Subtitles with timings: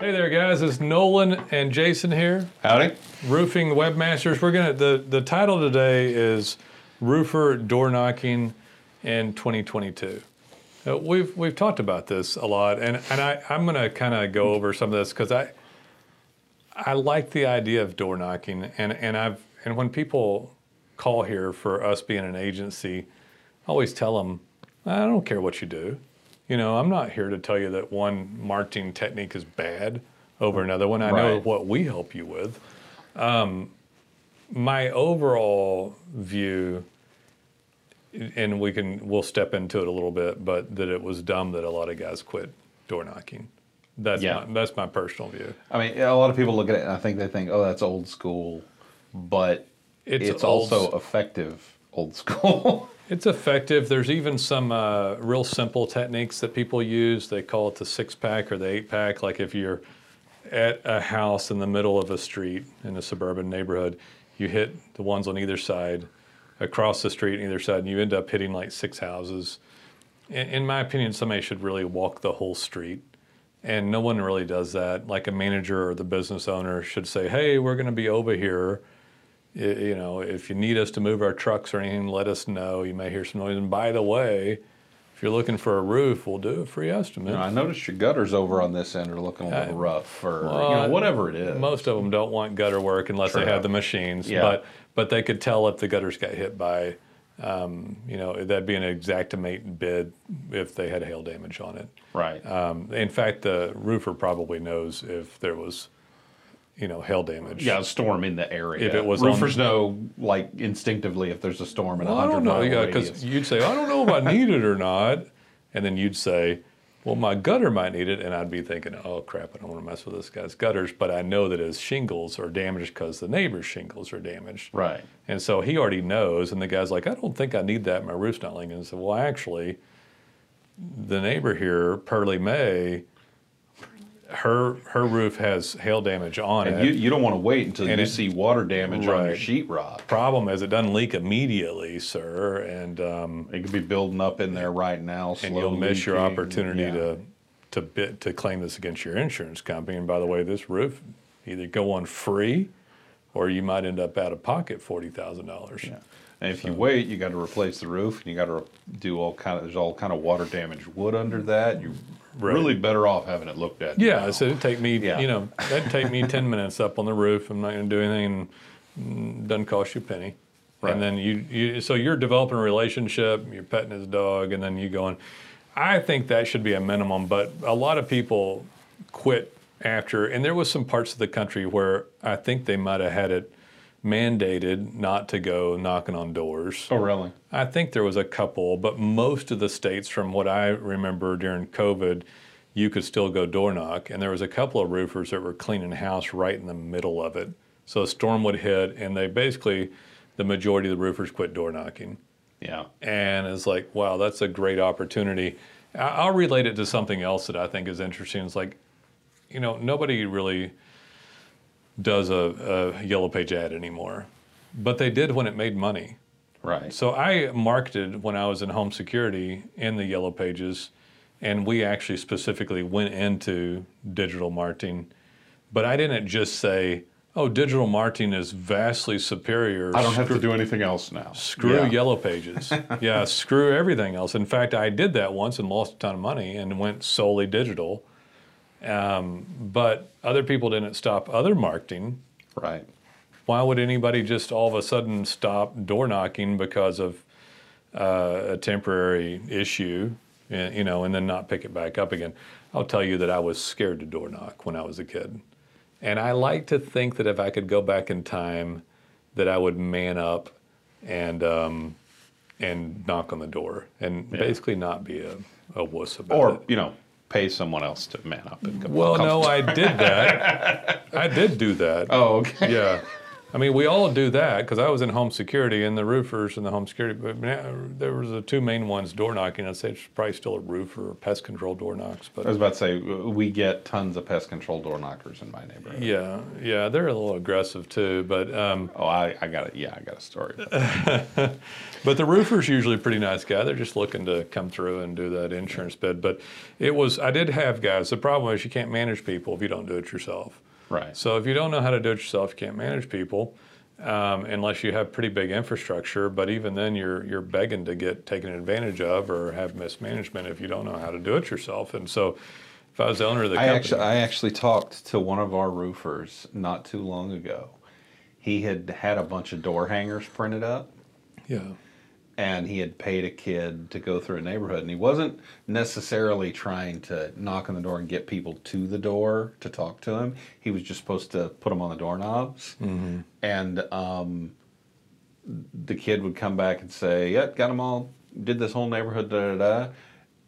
[0.00, 0.62] Hey there, guys.
[0.62, 2.94] It's Nolan and Jason here, Howdy.
[3.26, 4.40] roofing webmasters.
[4.40, 6.56] We're gonna the the title today is
[7.00, 8.54] roofer door knocking
[9.02, 10.22] in 2022.
[10.86, 14.32] Uh, we've we've talked about this a lot, and and I I'm gonna kind of
[14.32, 15.50] go over some of this because I
[16.74, 20.56] I like the idea of door knocking, and and I've and when people
[20.96, 24.40] call here for us being an agency, I always tell them
[24.86, 25.98] I don't care what you do.
[26.50, 30.00] You know, I'm not here to tell you that one marketing technique is bad
[30.40, 31.00] over another one.
[31.00, 32.58] I know what we help you with.
[33.14, 33.70] Um,
[34.50, 36.84] my overall view,
[38.34, 41.52] and we can we'll step into it a little bit, but that it was dumb
[41.52, 42.52] that a lot of guys quit
[42.88, 43.46] door knocking.
[43.96, 44.44] That's Yeah.
[44.44, 45.54] my, that's my personal view.
[45.70, 47.62] I mean, a lot of people look at it and I think they think, oh,
[47.62, 48.64] that's old school,
[49.14, 49.68] but
[50.04, 52.90] It's it's, also effective old school.
[53.10, 53.88] It's effective.
[53.88, 57.28] There's even some uh, real simple techniques that people use.
[57.28, 59.20] They call it the six pack or the eight pack.
[59.20, 59.82] Like if you're
[60.52, 63.98] at a house in the middle of a street in a suburban neighborhood,
[64.38, 66.06] you hit the ones on either side,
[66.60, 69.58] across the street on either side, and you end up hitting like six houses.
[70.28, 73.02] In, in my opinion, somebody should really walk the whole street.
[73.64, 75.08] And no one really does that.
[75.08, 78.36] Like a manager or the business owner should say, hey, we're going to be over
[78.36, 78.82] here
[79.54, 82.82] you know, if you need us to move our trucks or anything, let us know.
[82.82, 83.56] You may hear some noise.
[83.56, 84.58] And by the way,
[85.14, 87.32] if you're looking for a roof, we'll do a free estimate.
[87.32, 90.24] You know, I noticed your gutters over on this end are looking a little rough,
[90.24, 91.58] or you know, whatever it is.
[91.58, 94.30] Most of them don't want gutter work unless they have the machines.
[94.30, 94.40] Yeah.
[94.40, 96.96] But but they could tell if the gutters got hit by,
[97.42, 100.12] um, you know, that'd be an Xactimate bid
[100.50, 101.88] if they had hail damage on it.
[102.12, 102.44] right.
[102.44, 105.88] Um, in fact, the roofer probably knows if there was,
[106.80, 107.64] you know, hail damage.
[107.64, 108.86] yeah, a storm in the area.
[108.86, 112.18] If it was on- roofers know, like instinctively, if there's a storm in a Well,
[112.18, 114.48] I hundred don't know, mile yeah, because you'd say, I don't know if I need
[114.48, 115.26] it or not,
[115.74, 116.60] and then you'd say,
[117.04, 119.82] well, my gutter might need it, and I'd be thinking, oh crap, I don't want
[119.82, 123.20] to mess with this guy's gutters, but I know that his shingles are damaged because
[123.20, 125.02] the neighbor's shingles are damaged, Right.
[125.28, 128.04] and so he already knows, and the guy's like, I don't think I need that.
[128.04, 128.72] My roof's not leaking.
[128.72, 129.78] And so, well, actually,
[131.06, 133.04] the neighbor here, Pearly May,
[134.32, 136.84] her her roof has hail damage on And it.
[136.86, 139.36] you, you don't want to wait until And you it- see water damage on your
[139.36, 140.06] sheetrock.
[140.06, 144.54] Problem is, it doesn't leak immediately, sir, and um, It could be building up in
[144.54, 146.90] there right now, and you'll miss your opportunity Yeah.
[146.92, 147.18] to
[147.72, 149.96] to bid, to claim this against your insurance company.
[149.96, 151.00] And by the way, this roof
[151.46, 152.68] either go on free,
[153.32, 155.84] or you might end up out of pocket forty thousand dollars.
[156.40, 158.64] And if you wait, you got to replace the roof, and you got to
[158.98, 161.80] do all kind of there's all kind of water damaged wood under that.
[161.82, 161.92] You're
[162.38, 162.54] Right.
[162.54, 163.98] really better off having it looked at.
[163.98, 164.30] Yeah, now.
[164.30, 165.18] so it'd take me, Yeah.
[165.18, 167.50] you know, that'd take me ten minutes up on the roof.
[167.50, 168.48] I'm not going to do anything.
[168.96, 170.34] And, mm, doesn't cost you a penny.
[170.80, 170.92] Right.
[170.92, 173.46] And then you, you, so you're developing a relationship.
[173.52, 175.16] You're petting his dog, and then you going.
[175.76, 178.64] I think that should be a minimum, but a lot of people
[179.12, 183.00] quit after, and there was some parts of the country where I think they might
[183.00, 183.52] have had it
[184.04, 186.86] mandated not to go knocking on doors.
[186.90, 187.32] Oh, really?
[187.52, 191.36] I think there was a couple, but most of the states, from what I remember
[191.36, 192.22] during COVID,
[192.72, 194.10] you could still go door knock.
[194.10, 197.22] And there was a couple of roofers that were cleaning house right in the middle
[197.22, 197.50] of it.
[197.84, 199.90] So a storm would hit, and they basically,
[200.36, 202.16] the majority of the roofers quit door knocking.
[202.60, 202.84] Yeah.
[203.02, 205.58] And it's like, wow, that's a great opportunity.
[205.94, 208.46] I'll relate it to something else that I think is interesting.
[208.46, 208.76] It's like,
[209.50, 210.70] you know, nobody really
[212.00, 214.26] does a, a yellow page ad anymore,
[214.74, 216.16] but they did when it made money.
[216.62, 216.92] Right.
[216.92, 220.90] So I marketed when I was in home security in the yellow pages,
[221.40, 225.10] and we actually specifically went into digital marketing.
[225.72, 230.38] But I didn't just say, "Oh, digital marketing is vastly superior." I don't have to
[230.38, 231.32] do anything else now.
[231.32, 231.86] Screw Yeah.
[231.88, 232.70] yellow pages.
[233.00, 234.34] yeah, screw everything else.
[234.34, 237.46] In fact, I did that once and lost a ton of money and went solely
[237.46, 238.02] digital.
[238.84, 242.22] Um, but other people didn't stop other marketing
[242.56, 242.84] Right.
[243.46, 247.22] why would anybody just all of a sudden stop door knocking because of
[247.94, 250.10] uh, a temporary issue,
[250.48, 252.32] and, you know, and then not pick it back up again?
[252.72, 255.40] I'll tell you that I was scared to door knock when I was a kid,
[256.00, 258.82] and I like to think that if I could go back in time,
[259.34, 260.50] that I would man up
[261.06, 261.94] and um,
[262.60, 265.36] and knock on the door and basically not be a,
[265.74, 266.60] a wuss about Or it.
[266.68, 266.92] you know,
[267.30, 268.92] pay someone else to man up and come.
[268.92, 271.06] Well, come- no, I did that.
[271.14, 272.08] I did do that.
[272.10, 272.72] Oh, okay.
[272.74, 273.00] Yeah.
[273.52, 276.56] I mean, we all do that because I was in home security and the roofers
[276.56, 277.18] and the home security.
[277.20, 277.40] But
[277.98, 279.66] there was the two main ones door knocking.
[279.66, 282.30] I'd say it's probably still a roofer or pest control door knocks.
[282.32, 285.50] But I was about to say we get tons of pest control door knockers in
[285.50, 286.02] my neighborhood.
[286.02, 288.22] yeah, yeah, they're a little aggressive too.
[288.24, 289.74] But um, Oh, I, I got it.
[289.74, 290.54] Yeah, I got a story.
[292.02, 293.62] But the roofer's usually a pretty nice guy.
[293.62, 296.22] They're just looking to come through and do that insurance bid.
[296.22, 296.40] But
[296.78, 298.08] it was, I did have guys.
[298.08, 300.58] The problem is you can't manage people if you don't do it yourself.
[300.90, 301.16] Right.
[301.16, 303.56] So if you don't know how to do it yourself, you can't manage people
[304.02, 306.28] um, unless you have pretty big infrastructure.
[306.28, 310.60] But even then, you're you're begging to get taken advantage of or have mismanagement if
[310.60, 311.94] you don't know how to do it yourself.
[311.94, 312.38] And so,
[312.92, 315.38] if I was the owner of the I company, actually, I actually talked to one
[315.38, 317.70] of our roofers not too long ago.
[318.38, 320.90] He had had a bunch of door hangers printed up,
[321.46, 321.60] yeah,
[322.40, 326.50] and he had paid a kid to go through a neighborhood, and he wasn't necessarily
[326.50, 330.14] trying to knock on the door and get people to the door to talk to
[330.14, 330.34] him.
[330.58, 332.76] He was just supposed to put them on the doorknobs,
[333.42, 334.52] and um,
[335.84, 338.10] the kid would come back and say, "Yep, got them all.
[338.42, 339.88] Did this whole neighborhood, da da da."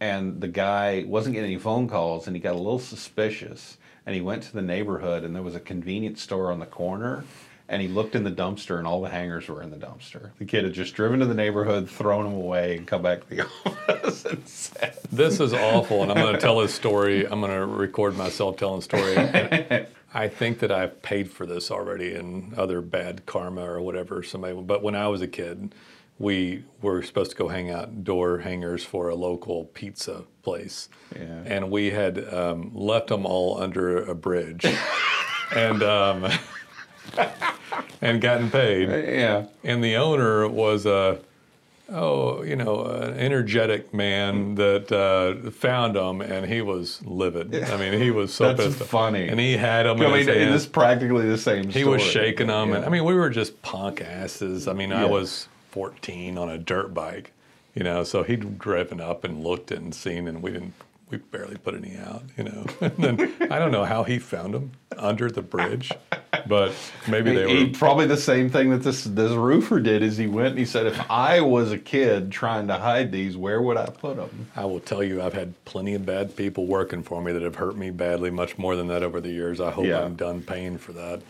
[0.01, 3.77] And the guy wasn't getting any phone calls, and he got a little suspicious.
[4.07, 7.25] And he went to the neighborhood, and there was a convenience store on the corner.
[7.69, 10.31] And he looked in the dumpster, and all the hangers were in the dumpster.
[10.39, 13.35] The kid had just driven to the neighborhood, thrown them away, and come back to
[13.35, 16.03] the office and said, this is awful.
[16.03, 17.25] And I'm going to tell this story.
[17.27, 19.17] I'm going to record myself telling the story.
[19.17, 24.23] And I think that I've paid for this already in other bad karma or whatever.
[24.23, 25.75] Somebody, but when I was a kid,
[26.19, 31.43] we were supposed to go hang out door hangers for a local pizza place, Yeah.
[31.47, 34.67] and we had um, left them all under a bridge,
[35.57, 36.31] and um,
[38.01, 38.89] and gotten paid.
[38.89, 41.21] "Yeah, And the owner was a,
[41.91, 47.55] oh, you know, an energetic man that uh, found them, and he was livid.
[47.55, 48.91] I mean, he was so That's pissed.
[48.91, 49.29] funny.
[49.29, 50.01] And he had them.
[50.01, 53.31] I mean, it's practically the same." He was shaking them, and I mean, we were
[53.31, 54.67] just punk asses.
[54.69, 57.33] I mean, I was 14 on a dirt bike,
[57.75, 60.75] you know, so he'd driven up and looked and seen, and we didn't.
[61.13, 62.65] We barely put any out, you know.
[62.81, 65.93] and then I don't know how he found them under the bridge,
[66.47, 66.73] but
[67.07, 67.71] maybe they he, were.
[67.71, 70.87] probably the same thing that this this roofer did is he went and he said
[70.87, 74.65] if I was a kid trying to hide these where would I put them I
[74.65, 77.77] will tell you, I've had plenty of bad people working for me that have hurt
[77.77, 79.61] me badly, much more than that over the years.
[79.61, 80.03] I hope Yeah.
[80.03, 81.21] I'm done paying for that.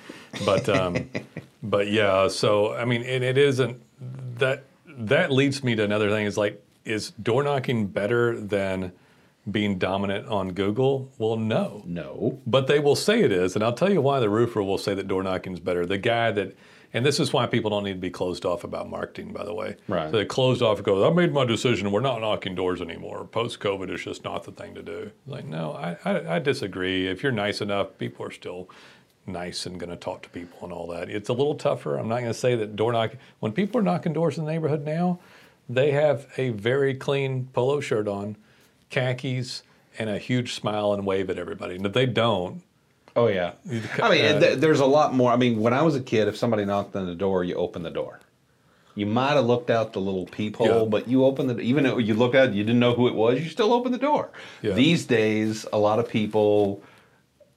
[0.46, 1.10] But, um,
[1.64, 2.28] but yeah.
[2.28, 3.82] So I mean, and it isn't
[4.38, 4.62] that.
[4.96, 6.26] That leads me to another thing.
[6.26, 8.92] Is like, is door knocking better than
[9.50, 11.10] being dominant on Google?
[11.18, 11.82] Well, no.
[11.84, 14.78] no But they will say it is, and I'll tell you why the roofer will
[14.78, 15.84] say that door knocking is better.
[15.84, 16.54] The guy that,
[16.92, 19.54] and this is why people don't need to be closed off about marketing, by the
[19.54, 19.76] way.
[19.88, 20.10] Right.
[20.10, 21.90] So they closed off and goes, I made my decision.
[21.90, 23.24] We're not knocking doors anymore.
[23.24, 25.10] Post COVID is just not the thing to do.
[25.26, 27.08] Like, no, I, I, I disagree.
[27.08, 28.68] If you're nice enough, people are still
[29.26, 31.08] nice and going to talk to people and all that.
[31.08, 31.96] It's a little tougher.
[31.96, 34.52] I'm not going to say that door knocking, when people are knocking doors in the
[34.52, 35.18] neighborhood now,
[35.68, 38.36] they have a very clean polo shirt on,
[38.92, 39.62] khakis,
[39.98, 41.74] and a huge smile and wave at everybody.
[41.76, 42.62] And if they don't,
[43.16, 43.52] oh yeah
[44.02, 46.28] I mean uh, th- there's a lot more I mean when I was a kid
[46.28, 48.20] if somebody knocked on the door you open the door
[48.94, 50.84] you might have looked out the little peephole Yeah.
[50.88, 53.38] but you opened the even though you look out you didn't know who it was
[53.38, 54.30] you still open the door
[54.62, 54.72] Yeah.
[54.72, 56.82] these days a lot of people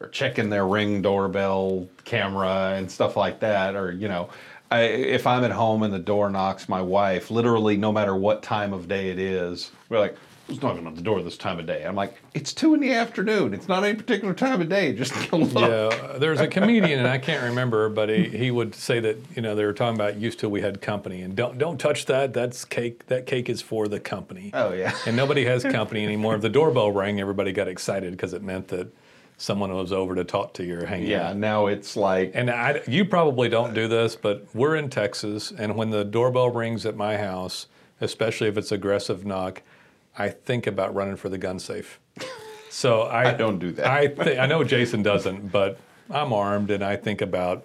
[0.02, 4.28] are checking their ring doorbell camera and stuff like that or you know
[4.70, 8.44] I, if i'm at home and the door knocks my wife literally no matter what
[8.44, 11.66] time of day it is we're like who's knocking on the door this time of
[11.66, 14.94] day i'm like it's two in the afternoon it's not any particular time of day
[14.94, 15.54] just look.
[15.56, 19.18] Yeah, uh, there's a comedian, and I can't remember, but he, he would say that
[19.36, 22.06] you know they were talking about used to we had company, and don't don't touch
[22.06, 22.34] that.
[22.34, 23.08] That's cake.
[23.08, 24.52] That cake is for the company.
[24.54, 26.36] oh yeah And nobody has company anymore.
[26.36, 28.88] If the doorbell rang, everybody got excited because it meant that
[29.38, 31.38] someone was over to talk to you or hang yeah out.
[31.38, 35.76] now it's like And I, you probably don't do this, but we're in Texas, and
[35.76, 37.68] when the doorbell rings at my house,
[38.00, 39.62] especially if it's aggressive knock,
[40.18, 42.00] I think about running for the gun safe.
[42.70, 43.86] So I, I don't do that.
[43.88, 45.80] I th- I know Jason doesn't, but
[46.12, 47.64] I'm armed, and I think about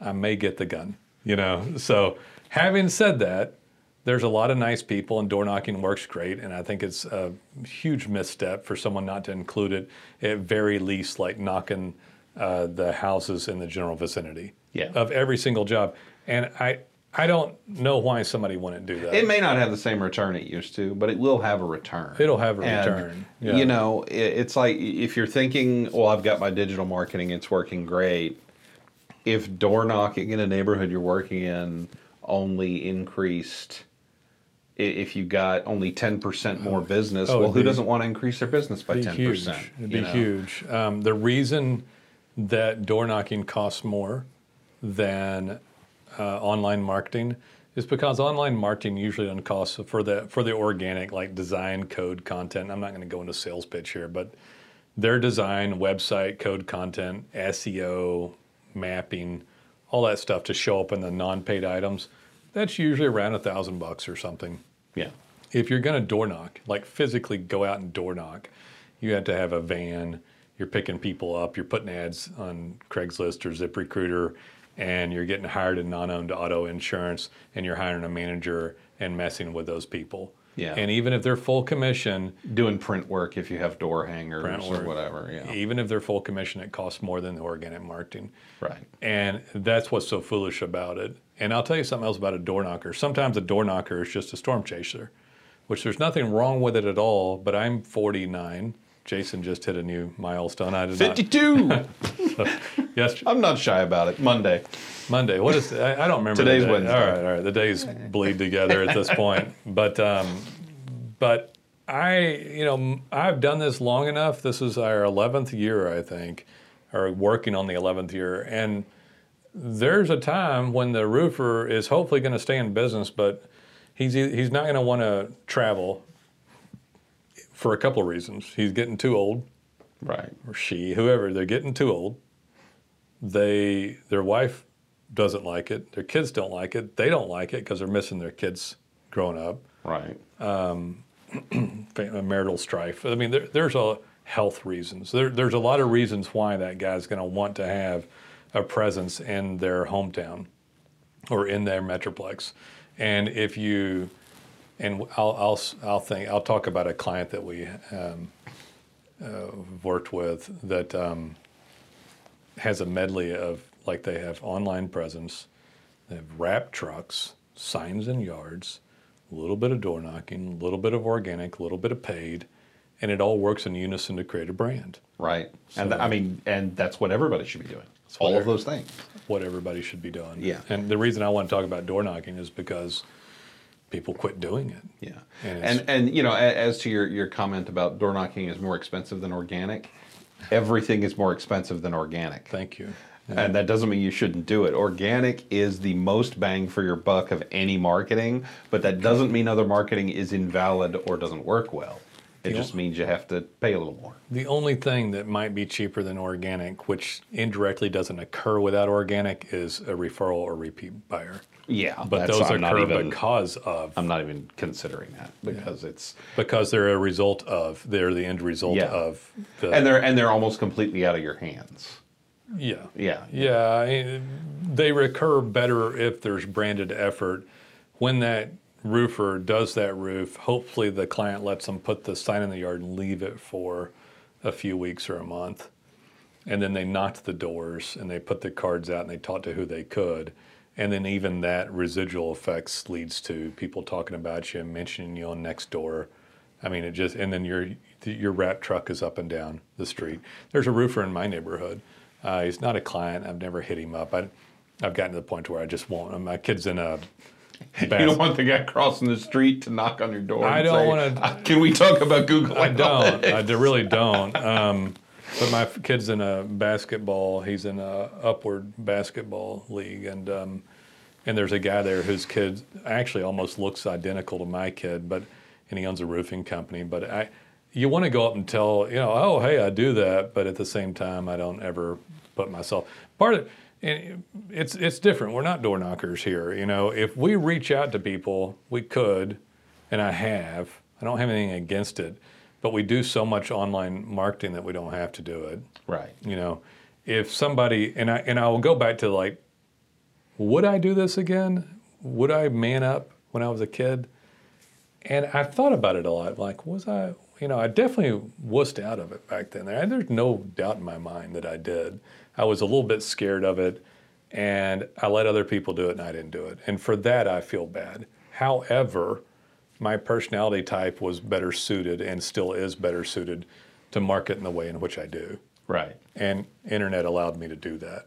[0.00, 0.96] I may get the gun.
[1.24, 1.74] You know.
[1.76, 2.16] So
[2.48, 3.58] having said that,
[4.06, 6.38] there's a lot of nice people, and door knocking works great.
[6.38, 7.34] And I think it's a
[7.66, 9.90] huge misstep for someone not to include it
[10.22, 11.92] at very least, like knocking
[12.34, 14.90] uh, the houses in the general vicinity Yeah.
[14.94, 15.94] of every single job.
[16.26, 16.78] And I
[17.16, 19.14] I don't know why somebody wouldn't do that.
[19.14, 21.64] It may not have the same return it used to, but it will have a
[21.64, 22.16] return.
[22.18, 23.56] It'll have a And, return, yeah.
[23.56, 27.86] You know, it's like if you're thinking, well, I've got my digital marketing, it's working
[27.86, 28.40] great.
[29.24, 31.88] If door knocking in a neighborhood you're working in
[32.24, 33.84] only increased,
[34.76, 38.40] if you got only 10% more business, Oh, well, who be- doesn't want to increase
[38.40, 39.14] their business by be 10%?
[39.14, 39.46] huge.
[39.78, 40.12] It'd be know?
[40.12, 40.64] huge.
[40.68, 41.84] Um, the reason
[42.36, 44.26] that door knocking costs more
[44.82, 45.60] than
[46.18, 47.36] uh, online marketing
[47.76, 52.24] is because online marketing usually doesn't cost for the for the organic like design code
[52.24, 52.70] content.
[52.70, 54.34] I'm not going to go into sales pitch here, but
[54.96, 58.32] their design, website, code content, SEO,
[58.74, 59.42] mapping,
[59.90, 62.08] all that stuff to show up in the non-paid items,
[62.52, 64.60] that's usually around a thousand bucks or something.
[64.94, 65.10] Yeah.
[65.52, 68.48] If you're going to door knock, like physically go out and door knock,
[69.00, 70.20] you have to have a van.
[70.58, 71.56] You're picking people up.
[71.56, 74.34] You're putting ads on Craigslist or ZipRecruiter,
[74.76, 79.52] and you're getting hired in non-owned auto insurance, and you're hiring a manager and messing
[79.52, 80.32] with those people.
[80.56, 80.74] Yeah.
[80.76, 84.84] And even if they're full commission, Doing print work if you have door hangers or
[84.84, 85.30] whatever.
[85.32, 85.52] Yeah.
[85.52, 88.32] even if they're full commission, it costs more than the organic marketing.
[88.60, 88.78] Right.
[89.02, 91.16] And that's what's so foolish about it.
[91.40, 92.92] And I'll tell you something else about a door knocker.
[92.92, 95.10] Sometimes a door knocker is just a storm chaser,
[95.66, 97.36] which there's nothing wrong with it at all.
[97.36, 98.74] But I'm 49.
[99.04, 100.72] Jason just hit a new milestone.
[100.74, 101.16] I did not.
[101.16, 101.84] 52.
[102.96, 104.20] Yes, I'm not shy about it.
[104.20, 104.62] Monday.
[105.08, 105.38] Monday.
[105.40, 105.72] What is?
[105.72, 106.42] I, I don't remember.
[106.44, 106.70] Today's day.
[106.70, 106.94] Wednesday.
[106.94, 107.42] All right, all right.
[107.44, 109.48] The days bleed together at this point.
[109.66, 110.40] But um,
[111.18, 111.56] but
[111.88, 114.42] I, you know, I've done this long enough.
[114.42, 116.46] This is our 11th year, I think,
[116.92, 118.84] or working on the 11th year, and
[119.54, 123.44] there's a time when the roofer is hopefully going to stay in business, but
[123.92, 126.04] he's he's not going to want to travel
[127.52, 128.52] for a couple of reasons.
[128.54, 129.46] He's getting too old
[130.02, 130.32] Right.
[130.46, 132.16] or she, whoever, they're getting too old.
[133.24, 134.64] They, their wife
[135.12, 135.92] doesn't like it.
[135.92, 136.96] Their kids don't like it.
[136.96, 138.76] They don't like it because they're missing their kids
[139.10, 139.60] growing up.
[139.82, 140.18] Right.
[141.94, 143.06] Fa- Marital strife.
[143.06, 145.10] I mean, there, there's a health reasons.
[145.10, 148.06] There, there's a lot of reasons why that guy's going to want to have
[148.52, 150.46] a presence in their hometown
[151.30, 152.52] or in their metroplex.
[152.98, 154.10] And if you,
[154.78, 158.30] and I'll, I'll, I'll think, I'll talk about a client that we um,
[159.24, 159.46] uh,
[159.82, 161.36] worked with that um,
[162.58, 165.46] has a medley of, like they have online presence,
[166.08, 168.80] they have wrap trucks, signs in yards,
[169.32, 172.02] a little bit of door knocking, a little bit of organic, a little bit of
[172.02, 172.46] paid,
[173.00, 174.98] and it all works in unison to create a brand.
[175.18, 175.50] Right.
[175.76, 177.86] and th- I mean, and that's what everybody should be doing.
[178.18, 178.88] what All of those things.
[179.26, 180.36] What everybody should be doing.
[180.42, 180.60] Yeah.
[180.68, 183.02] And the reason I want to talk about door knocking is because
[183.90, 184.82] people quit doing it.
[185.00, 185.18] Yeah.
[185.42, 188.76] And And and you know, as to your your comment about door knocking is more
[188.76, 189.90] expensive than organic,
[190.50, 192.48] everything is more expensive than organic.
[192.48, 192.92] Thank you.
[193.28, 194.74] And that doesn't mean you shouldn't do it.
[194.74, 199.48] Organic is the most bang for your buck of any marketing, but that doesn't mean
[199.48, 202.00] other marketing is invalid or doesn't work well.
[202.44, 202.58] It Yeah.
[202.58, 204.16] just means you have to pay a little more.
[204.30, 209.48] The only thing that might be cheaper than organic, which indirectly doesn't occur without organic,
[209.50, 211.40] is a referral or repeat buyer.
[211.66, 215.82] Yeah, But those I'm not occur even, because of I'm not even considering that because
[215.82, 218.88] it's because they're a result of they're the end result Yeah.
[218.90, 219.32] of
[219.62, 222.00] the and they're and they're almost completely out of your hands.
[222.58, 223.20] yeah Yeah.
[223.32, 224.20] yeah I-
[224.74, 227.46] they recur better if there's branded effort
[227.94, 228.50] when that
[228.84, 232.82] roofer does that roof hopefully the client lets them put the sign in the yard
[232.82, 233.90] and leave it for
[234.44, 235.70] a few weeks or a month.
[236.46, 239.44] And then they knocked the doors and they put the cards out and they talked
[239.44, 240.32] to who they could.
[240.76, 245.42] And then even that residual effects leads to people talking about you mentioning you on
[245.42, 246.08] next door.
[246.62, 247.70] I mean it just and then your
[248.04, 250.20] your wrap truck is up and down the street.
[250.52, 251.80] There's a roofer in my neighborhood.
[252.22, 253.26] Uh, he's not a client.
[253.26, 254.12] I've never hit him up.
[254.12, 254.28] I,
[254.82, 256.98] i've gotten to the point where i just won't my kid's in a
[257.80, 260.44] You don't want the guy crossing the street to knock on your door.
[260.46, 262.56] I don't wanna- "Uh, Can we talk about Google?
[262.58, 263.24] I don't.
[263.24, 264.34] I really don't.
[264.36, 264.94] Um,
[265.40, 267.40] but my kid's in a basketball.
[267.40, 270.62] He's in a upward basketball league, and um,
[271.26, 275.22] and there's a guy there whose kid actually almost looks identical to my kid, but
[275.70, 276.82] and he owns a roofing company.
[276.84, 277.28] But I,
[277.72, 280.46] you want to go up and tell you know, oh hey, I do that, but
[280.46, 281.98] at the same time, I don't ever
[282.36, 282.86] put myself
[283.18, 283.50] part of.
[283.84, 285.34] And it's it's different.
[285.34, 286.54] We're not door knockers here.
[286.54, 289.36] You know, if we reach out to people, we could,
[289.90, 290.80] and I have.
[291.02, 292.16] I don't have anything against it,
[292.62, 295.60] but we do so much online marketing that we don't have to do it.
[295.86, 296.14] Right.
[296.22, 296.62] You know,
[297.04, 299.42] if somebody and I and I will go back to like,
[300.38, 301.78] would I do this again?
[302.00, 304.08] Would I man up when I was a kid?
[305.02, 306.38] And I thought about it a lot.
[306.38, 307.12] Like, was I?
[307.38, 309.66] You know, I definitely wussed out of it back then.
[309.66, 312.00] There's no doubt in my mind that I did.
[312.36, 313.84] I was a little bit scared of it,
[314.30, 316.58] and I let other people do it, and I didn't do it.
[316.66, 318.06] And for that, I feel bad.
[318.32, 319.22] However,
[319.78, 323.46] my personality type was better suited, and still is better suited,
[323.92, 325.38] to market in the way in which I do
[325.68, 325.96] Right.
[326.16, 328.06] and internet allowed me to do that.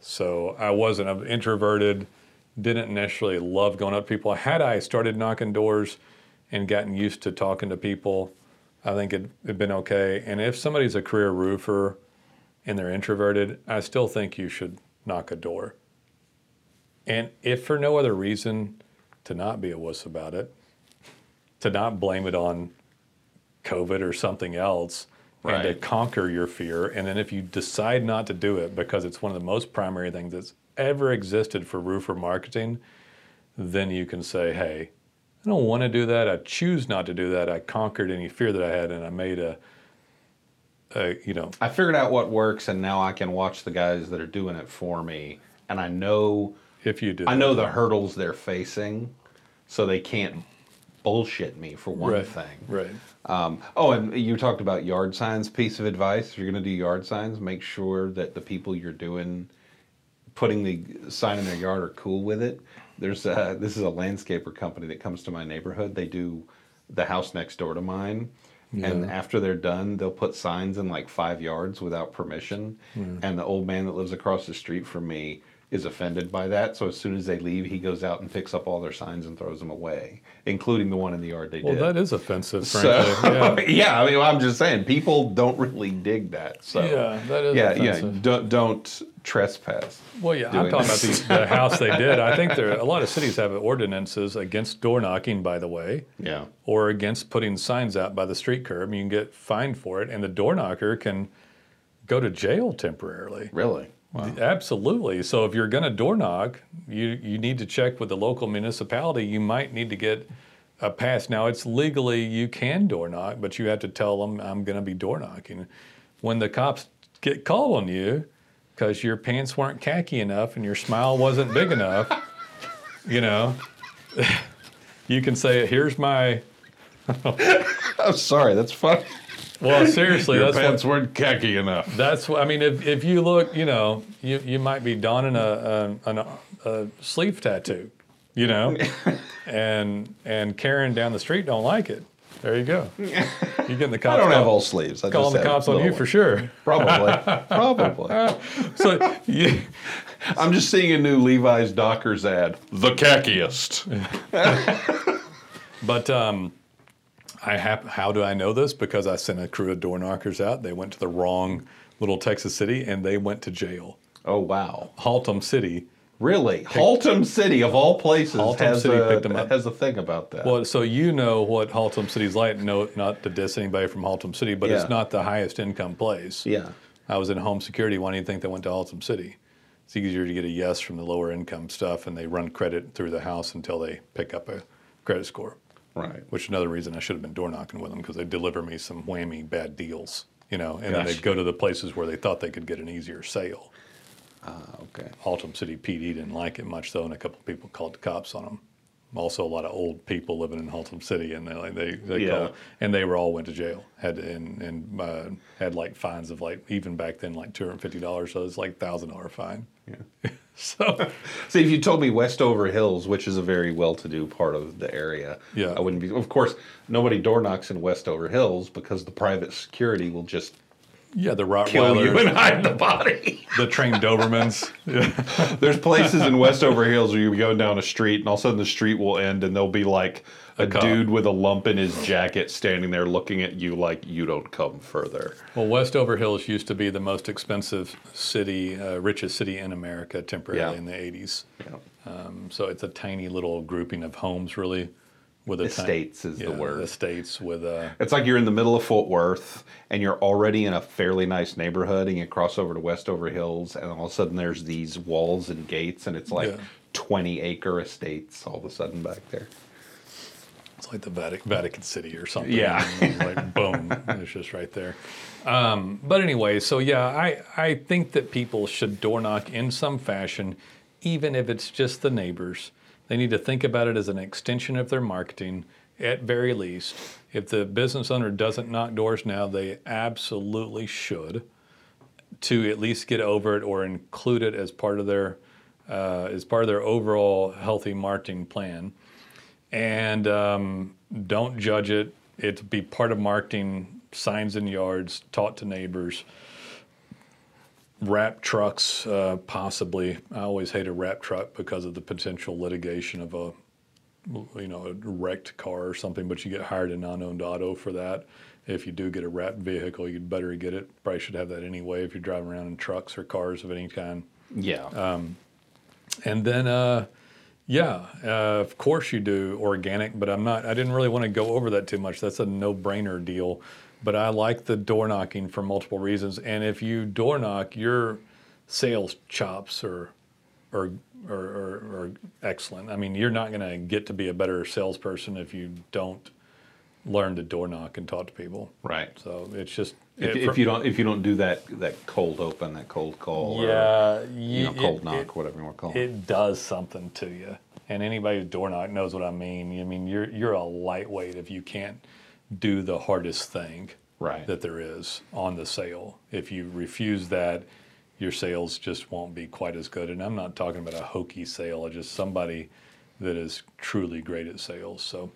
[0.00, 2.06] So I wasn't I'm introverted,
[2.60, 4.34] didn't necessarily love going up to people.
[4.34, 5.96] Had I started knocking doors
[6.52, 8.32] and gotten used to talking to people,
[8.84, 10.22] I think it'd, it'd been okay.
[10.24, 11.98] And if somebody's a career roofer
[12.66, 15.74] and they're introverted, I still think you should knock a door
[17.06, 18.80] And if for no other reason,
[19.24, 20.54] to not be a wuss about it,
[21.60, 22.70] to not blame it on
[23.64, 25.06] COVID or something else,
[25.44, 26.86] and to conquer your fear.
[26.86, 29.72] And then if you decide not to do it because it's one of the most
[29.72, 32.78] primary things that's ever existed for roofer marketing,
[33.56, 34.90] then you can say, hey,
[35.44, 36.28] I don't want to do that.
[36.28, 37.50] I choose not to do that.
[37.50, 39.58] I conquered any fear that I had and I made a,
[40.94, 44.10] a you know, I figured out what works, and now I can watch the guys
[44.10, 47.66] that are doing it for me, and I know if you do I know the
[47.66, 49.14] hurdles they're facing,
[49.66, 50.44] so they can't
[51.02, 52.58] bullshit me for one right, thing.
[52.66, 52.90] Right.
[53.26, 55.48] Um, oh, and you talked about yard signs.
[55.48, 58.74] Piece of advice: if you're going to do yard signs, make sure that the people
[58.74, 59.48] you're doing
[60.34, 62.60] putting the sign in their yard are cool with it.
[62.98, 65.94] There's a, this is a landscaper company that comes to my neighborhood.
[65.94, 66.42] They do
[66.90, 68.30] the house next door to mine.
[68.82, 72.78] And after they're done, they'll put signs in like five yards without permission.
[72.94, 73.18] Hmm.
[73.22, 76.76] And the old man that lives across the street from me is offended by that.
[76.76, 79.26] So as soon as they leave, he goes out and picks up all their signs
[79.26, 81.80] and throws them away, including the one in the yard they Well, did.
[81.82, 82.80] Well, that is offensive, So
[83.24, 83.60] yeah.
[83.66, 86.62] yeah, I mean, I'm just saying, people don't really dig that.
[86.62, 88.14] So Yeah, that is yeah, offensive.
[88.14, 88.20] yeah.
[88.22, 90.00] Don't don't trespass.
[90.20, 91.24] Well, yeah, I'm talking this.
[91.24, 92.18] about the, the house they did.
[92.20, 96.04] I think there a lot of cities have ordinances against door knocking, by the way,
[96.20, 98.92] Yeah, or against putting signs out by the street curb.
[98.94, 101.28] You can get fined for it, and the door knocker can
[102.06, 103.48] go to jail temporarily.
[103.52, 103.88] really.
[104.14, 105.22] Absolutely.
[105.22, 108.46] So if you're going to door knock, you you need to check with the local
[108.46, 109.24] municipality.
[109.24, 110.28] You might need to get
[110.80, 111.28] a pass.
[111.28, 114.76] Now it's legally you can door knock, but you have to tell them I'm going
[114.76, 115.66] to be door knocking.
[116.20, 116.86] When the cops
[117.20, 118.26] get called on you
[118.74, 122.10] because your pants weren't khaki enough and your smile wasn't big enough,
[123.08, 123.54] you know,
[125.08, 126.42] you can say, "Here's my."
[127.98, 128.54] I'm sorry.
[128.54, 129.02] That's fun.
[129.60, 131.94] Well, seriously, Your that's what pants weren't khaki enough.
[131.96, 132.60] That's what I mean.
[132.62, 136.26] If, if you look, you know, you, you might be donning a, a, an-
[136.64, 137.90] a sleeve tattoo,
[138.34, 138.76] you know,
[139.46, 142.02] and and Karen down the street don't like it.
[142.42, 142.90] There you go.
[142.98, 143.06] You
[143.68, 144.14] getting the cops?
[144.16, 145.02] I don't have call- all sleeves.
[145.02, 146.50] I calling just the have cops on you little for sure.
[146.64, 147.12] Probably.
[147.48, 148.36] Probably.
[148.76, 149.62] So you,
[150.36, 152.58] I'm just seeing a new Levi's Dockers ad.
[152.70, 153.86] The khakiest.
[155.82, 156.52] but um,
[157.46, 157.84] I have.
[157.84, 158.72] How do I know this?
[158.72, 160.62] Because I sent a crew of door knockers out.
[160.62, 161.66] They went to the wrong
[162.00, 163.98] little Texas city and they went to jail.
[164.24, 164.90] Oh wow.
[164.98, 165.86] Haltom City.
[166.20, 166.64] Really?
[166.64, 169.48] Haltom City of all places Haltom has City a picked 'em up.
[169.50, 170.46] has a thing about that.
[170.46, 172.58] Well, so you know what Haltom City's like.
[172.58, 174.80] No, not to diss anybody from Haltom City, but Yeah.
[174.80, 176.46] it's not the highest income place.
[176.46, 176.68] yeah.
[177.08, 177.98] I was in home security.
[177.98, 179.36] Why do you think they went to Haltom City?
[179.84, 182.94] It's easier to get a yes from the lower income stuff, and they run credit
[182.94, 184.62] through the house until they pick up a
[185.04, 185.58] credit score.
[185.94, 186.22] Right.
[186.30, 188.62] Which is another reason I should have been door knocking with them because they deliver
[188.62, 192.06] me some whammy bad deals, you know, and then they'd go to the places where
[192.06, 193.72] they thought they could get an easier sale.
[194.46, 195.08] Ah, okay.
[195.22, 197.98] Haltom City PD didn't like it much though, and a couple of people called the
[197.98, 198.60] cops on them.
[199.14, 202.18] Also, a lot of old people living in Haltom City, and they like they, they
[202.24, 202.30] Yeah.
[202.30, 203.84] called, and they were all went to jail.
[203.96, 205.24] Had and and uh,
[205.60, 208.32] had like fines of like even back then like two hundred fifty dollars.
[208.32, 209.68] So it's like thousand dollar fine.
[209.88, 210.30] Yeah.
[210.56, 211.10] So
[211.48, 214.92] See, if you told me Westover Hills, which is a very well-to-do part of the
[214.94, 215.74] area, Yeah.
[215.76, 216.10] I wouldn't be.
[216.10, 216.54] Of course,
[216.88, 220.54] nobody door knocks in Westover Hills because the private security will just
[221.16, 223.46] yeah, the kill you and hide the body.
[223.56, 224.70] the trained Dobermans.
[224.84, 225.56] Yeah.
[225.60, 228.42] There's places in Westover Hills where you go down a street and all of a
[228.42, 230.24] sudden the street will end and there'll be like
[230.58, 230.82] a, cop.
[230.82, 234.50] dude with a lump in his jacket standing there looking at you like you don't
[234.50, 235.34] come further.
[235.54, 240.22] Well, Westover Hills used to be the most expensive city, uh, richest city in America
[240.22, 240.78] temporarily Yeah.
[240.78, 241.44] in the eighties.
[241.60, 241.76] Yeah.
[242.06, 244.90] Um, so it's a tiny little grouping of homes, really,
[245.46, 246.82] with a Estates is the word.
[246.82, 250.64] Estates with uh, It's like you're in the middle of Fort Worth and you're already
[250.66, 254.10] in a fairly nice neighborhood and you cross over to Westover Hills and all of
[254.10, 256.56] a sudden there's these walls and gates and it's like Yeah.
[256.94, 259.48] 20 acre estates all of a sudden back there.
[260.84, 262.52] It's like the Vatican, Vatican City or something.
[262.52, 262.86] Yeah.
[263.00, 264.96] Like boom, it's just right there.
[265.46, 269.98] Um, but anyway, so yeah, I I think that people should door knock in some
[269.98, 270.56] fashion,
[271.00, 272.70] even if it's just the neighbors.
[273.08, 275.64] They need to think about it as an extension of their marketing,
[275.98, 276.94] at very least.
[277.32, 281.42] If the business owner doesn't knock doors now, they absolutely should
[282.42, 285.38] to at least get over it or include it as part of their
[285.88, 288.92] uh, as part of their overall healthy marketing plan.
[289.74, 290.94] And um,
[291.26, 292.14] don't judge it.
[292.38, 294.00] It be part of marketing.
[294.12, 296.22] Signs in yards, taught to neighbors.
[298.00, 300.18] Wrap trucks, uh, possibly.
[300.32, 303.52] I always hate a wrap truck because of the potential litigation of a,
[304.60, 306.28] you know, a wrecked car or something.
[306.28, 308.26] But you get hired a non-owned auto for that.
[308.68, 310.88] If you do get a wrapped vehicle, you'd better get it.
[311.02, 313.88] Probably should have that anyway if you're driving around in trucks or cars of any
[313.88, 314.22] kind.
[314.54, 315.18] Yeah.
[316.24, 317.06] And then, uh,
[317.66, 320.66] yeah, uh, of course you do organic, but I'm not.
[320.66, 322.20] I didn't really want to go over that too much.
[322.20, 323.60] That's a no-brainer deal.
[324.02, 326.38] But I like the door knocking for multiple reasons.
[326.38, 328.18] And if you door knock, your
[328.66, 330.10] sales chops are
[330.72, 330.90] are
[331.28, 332.90] are, are, are excellent.
[332.90, 336.30] I mean, you're not going to get to be a better salesperson if you don't
[337.06, 338.70] learn to door knock and talk to people.
[338.82, 339.18] Right.
[339.18, 342.74] So it's just If, if you don't if you don't do that that cold open,
[342.74, 345.80] that cold call, or, yeah, you know, cold it- knock, it- whatever you want to
[345.80, 345.96] call it.
[345.96, 347.56] it does something to you.
[347.88, 349.78] And anybody who door knock knows what I mean.
[349.80, 351.98] I mean, you're you're a lightweight if you can't
[352.58, 354.46] do the hardest thing Right.
[354.46, 356.18] that there is on the sale.
[356.30, 357.64] If you refuse that,
[358.18, 360.08] your sales just won't be quite as good.
[360.10, 362.68] And I'm not talking about a hokey sale, just somebody
[363.20, 365.02] that is truly great at sales.
[365.02, 365.32] So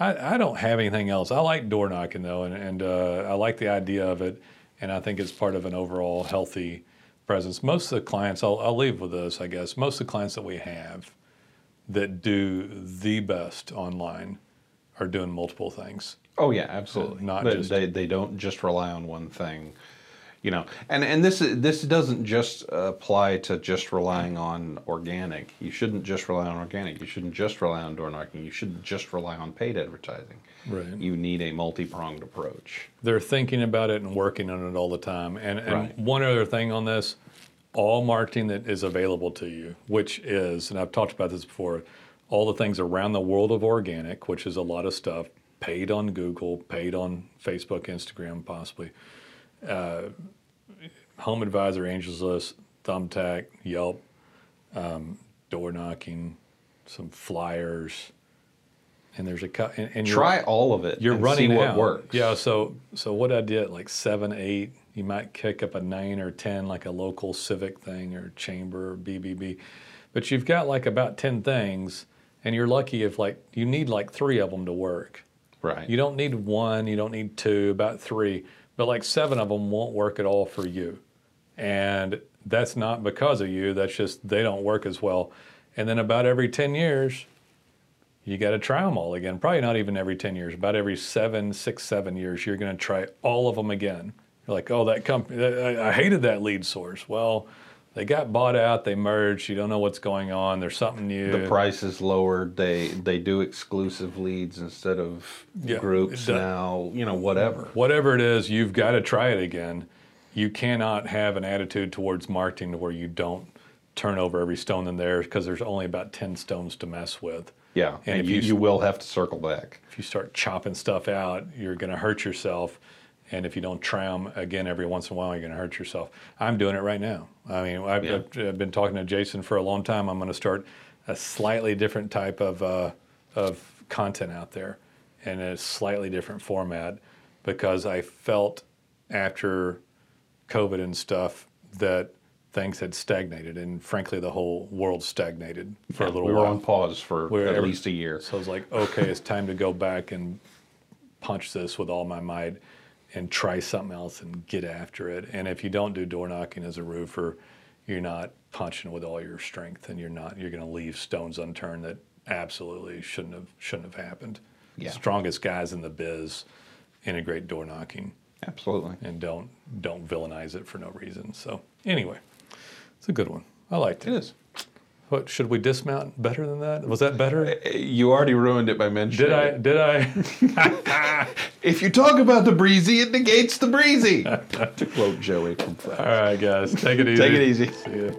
[0.00, 1.30] I, I don't have anything else.
[1.30, 4.42] I like door knocking though, and, and uh, I like the idea of it.
[4.80, 6.84] And I think it's part of an overall healthy
[7.26, 7.62] presence.
[7.62, 10.34] Most of the clients, I'll, I'll leave with this, I guess, most of the clients
[10.36, 11.12] that we have
[11.90, 14.38] that do the best online
[14.98, 16.16] are doing multiple things.
[16.38, 17.22] Oh yeah, absolutely.
[17.22, 19.74] Not But just- they they don't just rely on one thing,
[20.42, 20.64] you know.
[20.88, 25.54] And and this this doesn't just apply to just relying on organic.
[25.60, 27.00] You shouldn't just rely on organic.
[27.00, 28.44] You shouldn't just rely on door knocking.
[28.44, 30.40] You shouldn't just rely on paid advertising.
[30.68, 30.86] Right.
[30.98, 32.88] You need a multi pronged approach.
[33.02, 35.36] they're thinking about it and working on it all the time.
[35.38, 35.98] And, and Right.
[35.98, 37.16] one other thing on this,
[37.72, 41.82] all marketing that is available to you, which is, and I've talked about this before,
[42.28, 45.28] all the things around the world of organic, which is a lot of stuff,
[45.60, 48.90] paid on Google, paid on Facebook, Instagram, possibly.
[49.66, 50.02] Uh,
[51.18, 54.02] Home Advisor, Angie's List, Thumbtack, Yelp,
[54.74, 55.18] um,
[55.50, 56.36] door knocking,
[56.86, 58.12] some flyers,
[59.18, 59.76] and there's a cut.
[59.76, 61.00] And, and you're- Try all of it.
[61.02, 61.76] you're running see what out.
[61.76, 62.14] works.
[62.14, 62.34] Yeah.
[62.34, 64.72] So so what I did like seven, eight.
[64.94, 68.92] You might kick up a nine or ten, like a local civic thing or chamber
[68.92, 69.56] or BBB,
[70.12, 72.06] but you've got like about ten things,
[72.44, 75.24] and you're lucky if like you need like three of them to work.
[75.62, 75.88] Right.
[75.88, 78.44] You don't need one, you don't need two, about three,
[78.80, 80.98] but like seven of them won't work at all for you.
[81.58, 85.32] And that's not because of you, that's just they don't work as well.
[85.76, 87.26] And then about every 10 years,
[88.24, 89.38] you got to try them all again.
[89.38, 92.82] Probably not even every 10 years, about every seven, six, seven years, you're going to
[92.82, 94.14] try all of them again.
[94.48, 97.06] You're like, oh, that company, I I hated that lead source.
[97.06, 97.48] Well,
[97.94, 101.32] they got bought out, they merged, you don't know what's going on, there's something new.
[101.32, 106.90] the price is lower, They they do exclusive leads instead of Yeah, groups does- now.
[106.94, 107.68] You know, whatever.
[107.74, 109.86] whatever it is, you've got to try it again.
[110.34, 113.48] You cannot have an attitude towards marketing to where you don't
[113.96, 117.50] turn over every stone in there because there's only about 10 stones to mess with.
[117.74, 119.80] Yeah, And and, if you, you- you will have to circle back.
[119.90, 122.78] If you start chopping stuff out, you're going to hurt yourself.
[123.32, 125.56] And if you don't try them again every once in a while, you're going to
[125.58, 126.10] hurt yourself.
[126.40, 127.28] I'm doing it right now.
[127.48, 128.16] I mean, I've, Yeah.
[128.16, 130.08] I've, I've been talking to Jason for a long time.
[130.08, 130.66] I'm going to start
[131.06, 132.90] a slightly different type of, uh,
[133.36, 134.78] of content out there
[135.24, 136.98] in a slightly different format
[137.44, 138.62] because I felt
[139.10, 139.80] after
[140.48, 141.46] COVID and stuff
[141.78, 142.10] that
[142.52, 143.56] things had stagnated.
[143.56, 146.52] And frankly, the whole world stagnated for a Yeah, little we were while.
[146.52, 148.20] on pause for We're at least a year.
[148.20, 150.40] So I was like, okay, it's time to go back and
[151.20, 152.56] punch this with all my might
[153.14, 155.28] and try something else and get after it.
[155.32, 157.36] And if you don't do door knocking as a roofer,
[157.86, 161.38] you're not punching with all your strength and you're not you're going to leave stones
[161.38, 164.40] unturned that absolutely shouldn't have shouldn't have happened.
[164.76, 164.90] Yeah.
[164.90, 166.44] Strongest guys in the biz
[167.04, 168.12] integrate door knocking
[168.46, 168.96] Absolutely.
[169.02, 171.32] and don't don't villainize it for no reason.
[171.34, 172.18] So anyway,
[172.98, 173.44] it's a good one.
[173.70, 174.12] I liked it.
[174.12, 174.34] It is.
[175.10, 176.86] What should we dismount better than that?
[176.86, 177.44] Was that better?
[177.44, 179.28] Uh, uh, you already ruined it by mentioning.
[179.28, 179.58] Did I?
[179.58, 181.26] Did I?
[181.62, 184.22] If you talk about the breezy, it negates the breezy.
[184.24, 186.00] to quote Joey from Friends.
[186.00, 187.22] All right, guys, take it easy.
[187.22, 187.70] Take it easy.
[187.70, 188.12] See ya.